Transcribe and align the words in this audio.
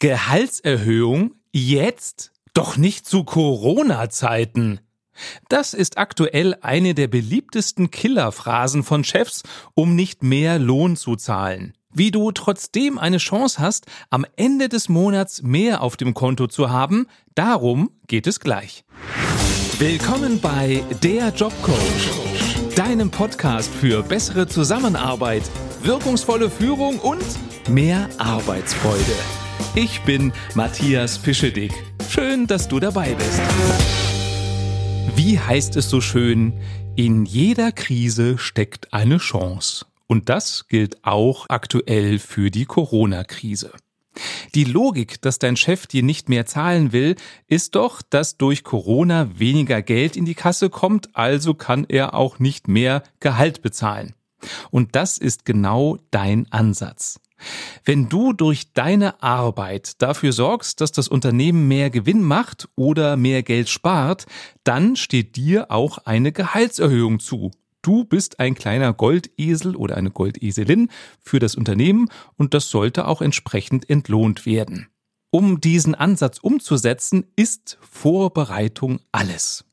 Gehaltserhöhung 0.00 1.34
jetzt? 1.52 2.30
Doch 2.54 2.76
nicht 2.76 3.04
zu 3.04 3.24
Corona-Zeiten. 3.24 4.78
Das 5.48 5.74
ist 5.74 5.98
aktuell 5.98 6.54
eine 6.60 6.94
der 6.94 7.08
beliebtesten 7.08 7.90
Killerphrasen 7.90 8.84
von 8.84 9.02
Chefs, 9.02 9.42
um 9.74 9.96
nicht 9.96 10.22
mehr 10.22 10.60
Lohn 10.60 10.94
zu 10.94 11.16
zahlen. 11.16 11.74
Wie 11.92 12.12
du 12.12 12.30
trotzdem 12.30 12.96
eine 12.96 13.16
Chance 13.16 13.58
hast, 13.58 13.86
am 14.08 14.24
Ende 14.36 14.68
des 14.68 14.88
Monats 14.88 15.42
mehr 15.42 15.82
auf 15.82 15.96
dem 15.96 16.14
Konto 16.14 16.46
zu 16.46 16.70
haben, 16.70 17.08
darum 17.34 17.90
geht 18.06 18.28
es 18.28 18.38
gleich. 18.38 18.84
Willkommen 19.80 20.40
bei 20.40 20.84
Der 21.02 21.30
Jobcoach, 21.30 22.76
deinem 22.76 23.10
Podcast 23.10 23.74
für 23.74 24.04
bessere 24.04 24.46
Zusammenarbeit, 24.46 25.42
wirkungsvolle 25.82 26.50
Führung 26.50 27.00
und 27.00 27.24
mehr 27.68 28.08
Arbeitsfreude. 28.18 29.37
Ich 29.80 30.00
bin 30.00 30.32
Matthias 30.56 31.20
Pischedick. 31.20 31.72
Schön, 32.10 32.48
dass 32.48 32.66
du 32.66 32.80
dabei 32.80 33.14
bist. 33.14 33.40
Wie 35.14 35.38
heißt 35.38 35.76
es 35.76 35.88
so 35.88 36.00
schön? 36.00 36.52
In 36.96 37.24
jeder 37.24 37.70
Krise 37.70 38.38
steckt 38.38 38.92
eine 38.92 39.18
Chance. 39.18 39.86
Und 40.08 40.30
das 40.30 40.66
gilt 40.66 41.04
auch 41.04 41.46
aktuell 41.48 42.18
für 42.18 42.50
die 42.50 42.64
Corona-Krise. 42.64 43.70
Die 44.56 44.64
Logik, 44.64 45.22
dass 45.22 45.38
dein 45.38 45.54
Chef 45.54 45.86
dir 45.86 46.02
nicht 46.02 46.28
mehr 46.28 46.44
zahlen 46.44 46.90
will, 46.90 47.14
ist 47.46 47.76
doch, 47.76 48.02
dass 48.02 48.36
durch 48.36 48.64
Corona 48.64 49.38
weniger 49.38 49.80
Geld 49.80 50.16
in 50.16 50.24
die 50.24 50.34
Kasse 50.34 50.70
kommt, 50.70 51.14
also 51.14 51.54
kann 51.54 51.86
er 51.88 52.14
auch 52.14 52.40
nicht 52.40 52.66
mehr 52.66 53.04
Gehalt 53.20 53.62
bezahlen. 53.62 54.14
Und 54.72 54.96
das 54.96 55.18
ist 55.18 55.44
genau 55.44 55.98
dein 56.10 56.50
Ansatz. 56.50 57.20
Wenn 57.84 58.08
du 58.08 58.32
durch 58.32 58.72
deine 58.72 59.22
Arbeit 59.22 60.00
dafür 60.02 60.32
sorgst, 60.32 60.80
dass 60.80 60.92
das 60.92 61.08
Unternehmen 61.08 61.68
mehr 61.68 61.90
Gewinn 61.90 62.22
macht 62.22 62.68
oder 62.76 63.16
mehr 63.16 63.42
Geld 63.42 63.68
spart, 63.68 64.26
dann 64.64 64.96
steht 64.96 65.36
dir 65.36 65.70
auch 65.70 65.98
eine 65.98 66.32
Gehaltserhöhung 66.32 67.20
zu. 67.20 67.50
Du 67.82 68.04
bist 68.04 68.40
ein 68.40 68.54
kleiner 68.54 68.92
Goldesel 68.92 69.76
oder 69.76 69.96
eine 69.96 70.10
Goldeselin 70.10 70.90
für 71.20 71.38
das 71.38 71.54
Unternehmen 71.54 72.08
und 72.36 72.52
das 72.54 72.70
sollte 72.70 73.06
auch 73.06 73.22
entsprechend 73.22 73.88
entlohnt 73.88 74.46
werden. 74.46 74.88
Um 75.30 75.60
diesen 75.60 75.94
Ansatz 75.94 76.38
umzusetzen, 76.38 77.26
ist 77.36 77.78
Vorbereitung 77.82 79.00
alles. 79.12 79.67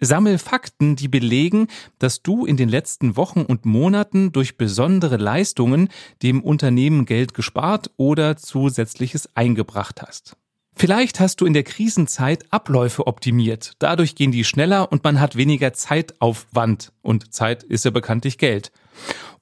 Sammel 0.00 0.38
Fakten, 0.38 0.96
die 0.96 1.08
belegen, 1.08 1.68
dass 1.98 2.22
du 2.22 2.46
in 2.46 2.56
den 2.56 2.68
letzten 2.68 3.16
Wochen 3.16 3.42
und 3.42 3.64
Monaten 3.64 4.32
durch 4.32 4.56
besondere 4.56 5.16
Leistungen 5.16 5.88
dem 6.22 6.42
Unternehmen 6.42 7.04
Geld 7.04 7.34
gespart 7.34 7.90
oder 7.96 8.36
zusätzliches 8.36 9.28
eingebracht 9.34 10.02
hast. 10.02 10.36
Vielleicht 10.74 11.18
hast 11.18 11.40
du 11.40 11.46
in 11.46 11.54
der 11.54 11.64
Krisenzeit 11.64 12.44
Abläufe 12.52 13.08
optimiert. 13.08 13.72
Dadurch 13.80 14.14
gehen 14.14 14.30
die 14.30 14.44
schneller 14.44 14.92
und 14.92 15.02
man 15.02 15.18
hat 15.18 15.34
weniger 15.34 15.72
Zeitaufwand. 15.72 16.92
Und 17.02 17.34
Zeit 17.34 17.64
ist 17.64 17.84
ja 17.84 17.90
bekanntlich 17.90 18.38
Geld. 18.38 18.70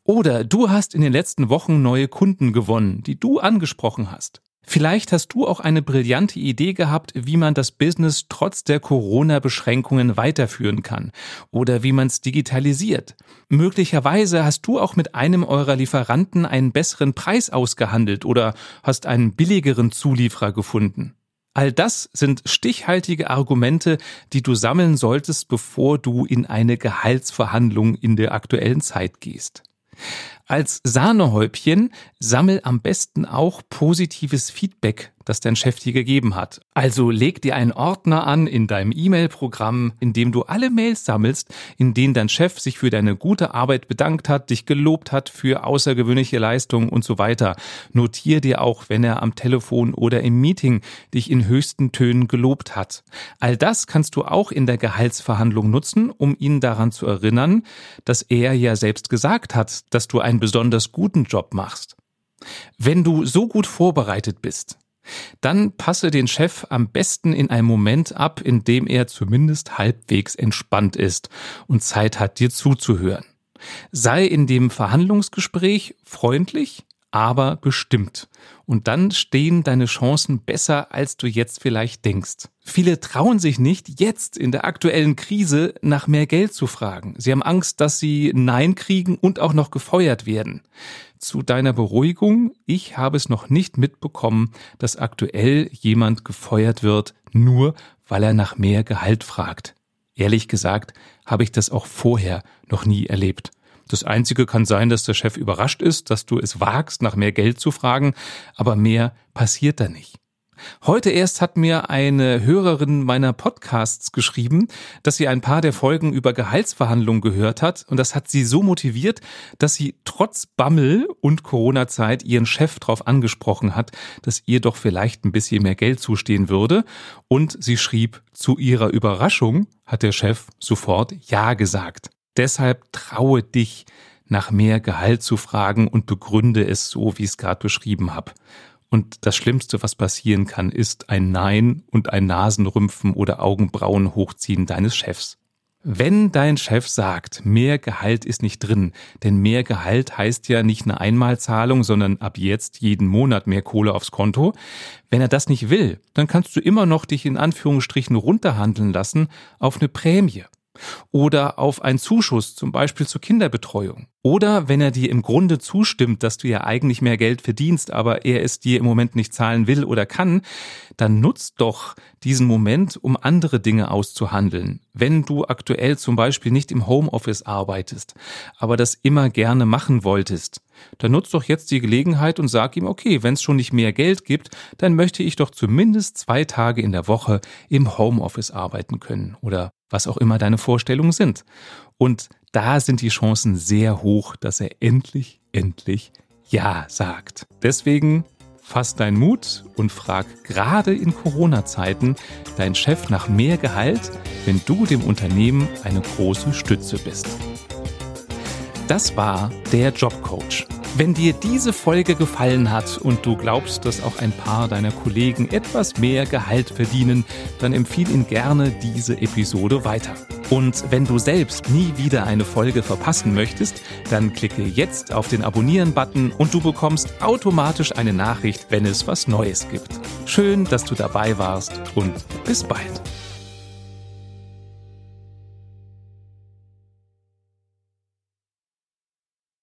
Oder 0.02 0.44
du 0.44 0.70
hast 0.70 0.94
in 0.94 1.02
den 1.02 1.12
letzten 1.12 1.50
Wochen 1.50 1.82
neue 1.82 2.08
Kunden 2.08 2.54
gewonnen, 2.54 3.02
die 3.02 3.20
du 3.20 3.38
angesprochen 3.38 4.10
hast. 4.10 4.40
Vielleicht 4.68 5.12
hast 5.12 5.28
du 5.28 5.46
auch 5.46 5.60
eine 5.60 5.80
brillante 5.80 6.40
Idee 6.40 6.72
gehabt, 6.72 7.12
wie 7.14 7.36
man 7.36 7.54
das 7.54 7.70
Business 7.70 8.26
trotz 8.28 8.64
der 8.64 8.80
Corona-Beschränkungen 8.80 10.16
weiterführen 10.16 10.82
kann 10.82 11.12
oder 11.52 11.84
wie 11.84 11.92
man 11.92 12.08
es 12.08 12.20
digitalisiert. 12.20 13.14
Möglicherweise 13.48 14.44
hast 14.44 14.66
du 14.66 14.80
auch 14.80 14.96
mit 14.96 15.14
einem 15.14 15.44
eurer 15.44 15.76
Lieferanten 15.76 16.44
einen 16.44 16.72
besseren 16.72 17.14
Preis 17.14 17.48
ausgehandelt 17.48 18.24
oder 18.24 18.54
hast 18.82 19.06
einen 19.06 19.34
billigeren 19.34 19.92
Zulieferer 19.92 20.52
gefunden. 20.52 21.14
All 21.54 21.72
das 21.72 22.10
sind 22.12 22.42
stichhaltige 22.44 23.30
Argumente, 23.30 23.98
die 24.32 24.42
du 24.42 24.56
sammeln 24.56 24.96
solltest, 24.96 25.46
bevor 25.46 25.96
du 25.96 26.26
in 26.26 26.44
eine 26.44 26.76
Gehaltsverhandlung 26.76 27.94
in 27.94 28.16
der 28.16 28.32
aktuellen 28.32 28.80
Zeit 28.80 29.20
gehst. 29.20 29.62
Als 30.46 30.80
Sahnehäubchen 30.84 31.92
sammel 32.20 32.60
am 32.62 32.80
besten 32.80 33.24
auch 33.24 33.62
positives 33.68 34.50
Feedback 34.50 35.12
das 35.26 35.40
dein 35.40 35.56
Chef 35.56 35.78
dir 35.78 35.92
gegeben 35.92 36.34
hat. 36.34 36.60
Also 36.72 37.10
leg 37.10 37.42
dir 37.42 37.54
einen 37.54 37.72
Ordner 37.72 38.26
an 38.26 38.46
in 38.46 38.66
deinem 38.66 38.92
E-Mail-Programm, 38.94 39.92
in 40.00 40.14
dem 40.14 40.32
du 40.32 40.44
alle 40.44 40.70
Mails 40.70 41.04
sammelst, 41.04 41.52
in 41.76 41.92
denen 41.92 42.14
dein 42.14 42.30
Chef 42.30 42.58
sich 42.58 42.78
für 42.78 42.88
deine 42.88 43.16
gute 43.16 43.52
Arbeit 43.52 43.88
bedankt 43.88 44.30
hat, 44.30 44.48
dich 44.48 44.64
gelobt 44.64 45.12
hat 45.12 45.28
für 45.28 45.64
außergewöhnliche 45.64 46.38
Leistungen 46.38 46.88
und 46.88 47.04
so 47.04 47.18
weiter. 47.18 47.56
Notier 47.92 48.40
dir 48.40 48.62
auch, 48.62 48.88
wenn 48.88 49.04
er 49.04 49.22
am 49.22 49.34
Telefon 49.34 49.92
oder 49.92 50.22
im 50.22 50.40
Meeting 50.40 50.80
dich 51.12 51.30
in 51.30 51.46
höchsten 51.46 51.92
Tönen 51.92 52.28
gelobt 52.28 52.76
hat. 52.76 53.02
All 53.40 53.56
das 53.56 53.86
kannst 53.86 54.16
du 54.16 54.24
auch 54.24 54.52
in 54.52 54.66
der 54.66 54.78
Gehaltsverhandlung 54.78 55.70
nutzen, 55.70 56.10
um 56.10 56.36
ihn 56.38 56.60
daran 56.60 56.92
zu 56.92 57.06
erinnern, 57.06 57.64
dass 58.04 58.22
er 58.22 58.52
ja 58.52 58.76
selbst 58.76 59.10
gesagt 59.10 59.54
hat, 59.56 59.82
dass 59.90 60.06
du 60.06 60.20
einen 60.20 60.38
besonders 60.38 60.92
guten 60.92 61.24
Job 61.24 61.52
machst. 61.52 61.96
Wenn 62.78 63.02
du 63.02 63.24
so 63.24 63.48
gut 63.48 63.66
vorbereitet 63.66 64.42
bist, 64.42 64.78
dann 65.40 65.72
passe 65.72 66.10
den 66.10 66.28
Chef 66.28 66.66
am 66.70 66.88
besten 66.88 67.32
in 67.32 67.50
einem 67.50 67.66
Moment 67.66 68.16
ab, 68.16 68.40
in 68.40 68.64
dem 68.64 68.86
er 68.86 69.06
zumindest 69.06 69.78
halbwegs 69.78 70.34
entspannt 70.34 70.96
ist 70.96 71.28
und 71.66 71.82
Zeit 71.82 72.20
hat, 72.20 72.38
dir 72.38 72.50
zuzuhören. 72.50 73.24
Sei 73.92 74.24
in 74.24 74.46
dem 74.46 74.70
Verhandlungsgespräch 74.70 75.96
freundlich, 76.04 76.84
aber 77.10 77.56
bestimmt. 77.56 78.28
Und 78.66 78.88
dann 78.88 79.10
stehen 79.10 79.62
deine 79.62 79.86
Chancen 79.86 80.40
besser, 80.40 80.92
als 80.92 81.16
du 81.16 81.26
jetzt 81.26 81.62
vielleicht 81.62 82.04
denkst. 82.04 82.48
Viele 82.60 83.00
trauen 83.00 83.38
sich 83.38 83.58
nicht, 83.58 84.00
jetzt 84.00 84.36
in 84.36 84.52
der 84.52 84.64
aktuellen 84.64 85.16
Krise 85.16 85.74
nach 85.82 86.08
mehr 86.08 86.26
Geld 86.26 86.52
zu 86.52 86.66
fragen. 86.66 87.14
Sie 87.16 87.32
haben 87.32 87.42
Angst, 87.42 87.80
dass 87.80 87.98
sie 87.98 88.32
Nein 88.34 88.74
kriegen 88.74 89.16
und 89.16 89.38
auch 89.38 89.52
noch 89.52 89.70
gefeuert 89.70 90.26
werden. 90.26 90.62
Zu 91.18 91.42
deiner 91.42 91.72
Beruhigung, 91.72 92.52
ich 92.66 92.98
habe 92.98 93.16
es 93.16 93.28
noch 93.28 93.48
nicht 93.48 93.78
mitbekommen, 93.78 94.52
dass 94.78 94.96
aktuell 94.96 95.70
jemand 95.72 96.24
gefeuert 96.24 96.82
wird, 96.82 97.14
nur 97.32 97.74
weil 98.06 98.22
er 98.22 98.34
nach 98.34 98.58
mehr 98.58 98.84
Gehalt 98.84 99.24
fragt. 99.24 99.74
Ehrlich 100.14 100.48
gesagt 100.48 100.94
habe 101.24 101.42
ich 101.42 101.52
das 101.52 101.70
auch 101.70 101.86
vorher 101.86 102.42
noch 102.68 102.84
nie 102.84 103.06
erlebt. 103.06 103.50
Das 103.88 104.04
Einzige 104.04 104.46
kann 104.46 104.64
sein, 104.64 104.88
dass 104.88 105.04
der 105.04 105.14
Chef 105.14 105.36
überrascht 105.36 105.80
ist, 105.80 106.10
dass 106.10 106.26
du 106.26 106.38
es 106.38 106.60
wagst, 106.60 107.02
nach 107.02 107.16
mehr 107.16 107.32
Geld 107.32 107.60
zu 107.60 107.70
fragen, 107.70 108.14
aber 108.54 108.76
mehr 108.76 109.14
passiert 109.32 109.80
da 109.80 109.88
nicht. 109.88 110.16
Heute 110.84 111.10
erst 111.10 111.40
hat 111.40 111.56
mir 111.56 111.90
eine 111.90 112.44
Hörerin 112.44 113.02
meiner 113.02 113.32
Podcasts 113.32 114.12
geschrieben, 114.12 114.68
dass 115.02 115.16
sie 115.16 115.28
ein 115.28 115.40
paar 115.40 115.60
der 115.60 115.72
Folgen 115.72 116.12
über 116.12 116.32
Gehaltsverhandlungen 116.32 117.20
gehört 117.20 117.62
hat 117.62 117.84
und 117.88 117.96
das 117.96 118.14
hat 118.14 118.28
sie 118.28 118.44
so 118.44 118.62
motiviert, 118.62 119.20
dass 119.58 119.74
sie 119.74 119.94
trotz 120.04 120.46
Bammel 120.46 121.08
und 121.20 121.42
Corona-Zeit 121.42 122.22
ihren 122.22 122.46
Chef 122.46 122.78
darauf 122.78 123.06
angesprochen 123.06 123.74
hat, 123.74 123.92
dass 124.22 124.42
ihr 124.46 124.60
doch 124.60 124.76
vielleicht 124.76 125.24
ein 125.24 125.32
bisschen 125.32 125.62
mehr 125.62 125.74
Geld 125.74 126.00
zustehen 126.00 126.48
würde 126.48 126.84
und 127.28 127.62
sie 127.62 127.76
schrieb, 127.76 128.22
zu 128.32 128.58
ihrer 128.58 128.88
Überraschung 128.88 129.66
hat 129.86 130.02
der 130.02 130.12
Chef 130.12 130.46
sofort 130.58 131.14
Ja 131.26 131.54
gesagt. 131.54 132.10
Deshalb 132.36 132.92
traue 132.92 133.42
dich, 133.42 133.86
nach 134.28 134.50
mehr 134.50 134.80
Gehalt 134.80 135.22
zu 135.22 135.36
fragen 135.36 135.88
und 135.88 136.06
begründe 136.06 136.66
es 136.66 136.88
so, 136.88 137.16
wie 137.16 137.24
ich 137.24 137.30
es 137.30 137.36
gerade 137.36 137.60
beschrieben 137.60 138.14
habe. 138.14 138.32
Und 138.88 139.26
das 139.26 139.36
Schlimmste, 139.36 139.82
was 139.82 139.94
passieren 139.94 140.46
kann, 140.46 140.70
ist 140.70 141.10
ein 141.10 141.32
Nein 141.32 141.82
und 141.90 142.12
ein 142.12 142.26
Nasenrümpfen 142.26 143.14
oder 143.14 143.42
Augenbrauen 143.42 144.14
hochziehen 144.14 144.66
deines 144.66 144.96
Chefs. 144.96 145.38
Wenn 145.88 146.32
dein 146.32 146.56
Chef 146.56 146.88
sagt, 146.88 147.46
mehr 147.46 147.78
Gehalt 147.78 148.24
ist 148.24 148.42
nicht 148.42 148.58
drin, 148.58 148.90
denn 149.22 149.36
mehr 149.36 149.62
Gehalt 149.62 150.18
heißt 150.18 150.48
ja 150.48 150.64
nicht 150.64 150.82
eine 150.82 151.00
Einmalzahlung, 151.00 151.84
sondern 151.84 152.16
ab 152.16 152.38
jetzt 152.38 152.80
jeden 152.80 153.06
Monat 153.06 153.46
mehr 153.46 153.62
Kohle 153.62 153.94
aufs 153.94 154.10
Konto. 154.10 154.52
Wenn 155.10 155.20
er 155.20 155.28
das 155.28 155.48
nicht 155.48 155.70
will, 155.70 156.00
dann 156.12 156.26
kannst 156.26 156.56
du 156.56 156.60
immer 156.60 156.86
noch 156.86 157.04
dich 157.04 157.24
in 157.24 157.36
Anführungsstrichen 157.36 158.16
runterhandeln 158.16 158.92
lassen 158.92 159.28
auf 159.60 159.78
eine 159.78 159.88
Prämie 159.88 160.42
oder 161.12 161.58
auf 161.58 161.82
einen 161.82 161.98
Zuschuss, 161.98 162.54
zum 162.54 162.72
Beispiel 162.72 163.06
zur 163.06 163.20
Kinderbetreuung. 163.20 164.08
Oder 164.26 164.68
wenn 164.68 164.80
er 164.80 164.90
dir 164.90 165.08
im 165.08 165.22
Grunde 165.22 165.60
zustimmt, 165.60 166.24
dass 166.24 166.36
du 166.36 166.48
ja 166.48 166.64
eigentlich 166.64 167.00
mehr 167.00 167.16
Geld 167.16 167.42
verdienst, 167.42 167.92
aber 167.92 168.24
er 168.24 168.42
es 168.42 168.58
dir 168.58 168.80
im 168.80 168.84
Moment 168.84 169.14
nicht 169.14 169.32
zahlen 169.32 169.68
will 169.68 169.84
oder 169.84 170.04
kann, 170.04 170.42
dann 170.96 171.20
nutzt 171.20 171.60
doch 171.60 171.94
diesen 172.24 172.48
Moment, 172.48 172.96
um 172.96 173.16
andere 173.16 173.60
Dinge 173.60 173.88
auszuhandeln. 173.88 174.80
Wenn 174.92 175.22
du 175.22 175.44
aktuell 175.44 175.96
zum 175.96 176.16
Beispiel 176.16 176.50
nicht 176.50 176.72
im 176.72 176.88
Homeoffice 176.88 177.42
arbeitest, 177.42 178.14
aber 178.58 178.76
das 178.76 178.94
immer 178.94 179.30
gerne 179.30 179.64
machen 179.64 180.02
wolltest, 180.02 180.60
dann 180.98 181.12
nutzt 181.12 181.32
doch 181.32 181.44
jetzt 181.44 181.70
die 181.70 181.78
Gelegenheit 181.78 182.40
und 182.40 182.48
sag 182.48 182.76
ihm, 182.76 182.86
okay, 182.86 183.22
wenn 183.22 183.34
es 183.34 183.42
schon 183.42 183.54
nicht 183.54 183.72
mehr 183.72 183.92
Geld 183.92 184.24
gibt, 184.24 184.50
dann 184.78 184.94
möchte 184.94 185.22
ich 185.22 185.36
doch 185.36 185.50
zumindest 185.50 186.18
zwei 186.18 186.44
Tage 186.44 186.82
in 186.82 186.90
der 186.90 187.06
Woche 187.06 187.40
im 187.68 187.96
Homeoffice 187.96 188.50
arbeiten 188.50 188.98
können 188.98 189.36
oder 189.40 189.70
was 189.90 190.06
auch 190.06 190.16
immer 190.16 190.38
deine 190.38 190.58
Vorstellungen 190.58 191.12
sind. 191.12 191.44
Und 191.98 192.28
da 192.52 192.80
sind 192.80 193.02
die 193.02 193.08
Chancen 193.08 193.56
sehr 193.56 194.02
hoch, 194.02 194.36
dass 194.36 194.60
er 194.60 194.70
endlich, 194.80 195.40
endlich 195.52 196.12
Ja 196.48 196.86
sagt. 196.88 197.46
Deswegen 197.62 198.24
Fass 198.66 198.96
deinen 198.96 199.16
Mut 199.16 199.64
und 199.76 199.92
frag 199.92 200.26
gerade 200.42 200.92
in 200.92 201.14
Corona-Zeiten 201.14 202.16
deinen 202.56 202.74
Chef 202.74 203.10
nach 203.10 203.28
mehr 203.28 203.58
Gehalt, 203.58 204.10
wenn 204.44 204.60
du 204.66 204.86
dem 204.86 205.04
Unternehmen 205.04 205.68
eine 205.84 206.00
große 206.00 206.52
Stütze 206.52 206.98
bist. 206.98 207.28
Das 208.88 209.16
war 209.16 209.52
der 209.70 209.90
Jobcoach. 209.90 210.66
Wenn 210.98 211.12
dir 211.12 211.34
diese 211.34 211.74
Folge 211.74 212.14
gefallen 212.14 212.72
hat 212.72 212.96
und 212.96 213.26
du 213.26 213.36
glaubst, 213.36 213.84
dass 213.84 214.02
auch 214.02 214.16
ein 214.18 214.32
paar 214.32 214.66
deiner 214.66 214.90
Kollegen 214.90 215.50
etwas 215.50 215.98
mehr 215.98 216.24
Gehalt 216.24 216.70
verdienen, 216.70 217.26
dann 217.58 217.74
empfiehl 217.74 218.08
ihnen 218.08 218.26
gerne 218.26 218.70
diese 218.70 219.20
Episode 219.20 219.84
weiter. 219.84 220.14
Und 220.48 220.84
wenn 220.90 221.04
du 221.04 221.18
selbst 221.18 221.68
nie 221.68 221.92
wieder 221.98 222.24
eine 222.24 222.46
Folge 222.46 222.82
verpassen 222.82 223.34
möchtest, 223.34 223.82
dann 224.08 224.32
klicke 224.32 224.62
jetzt 224.62 225.12
auf 225.12 225.28
den 225.28 225.44
Abonnieren-Button 225.44 226.32
und 226.32 226.54
du 226.54 226.62
bekommst 226.62 227.20
automatisch 227.20 227.94
eine 227.94 228.14
Nachricht, 228.14 228.68
wenn 228.70 228.86
es 228.86 229.06
was 229.06 229.28
Neues 229.28 229.68
gibt. 229.68 230.00
Schön, 230.24 230.64
dass 230.64 230.84
du 230.84 230.94
dabei 230.94 231.36
warst 231.36 231.78
und 231.94 232.14
bis 232.46 232.64
bald. 232.64 233.02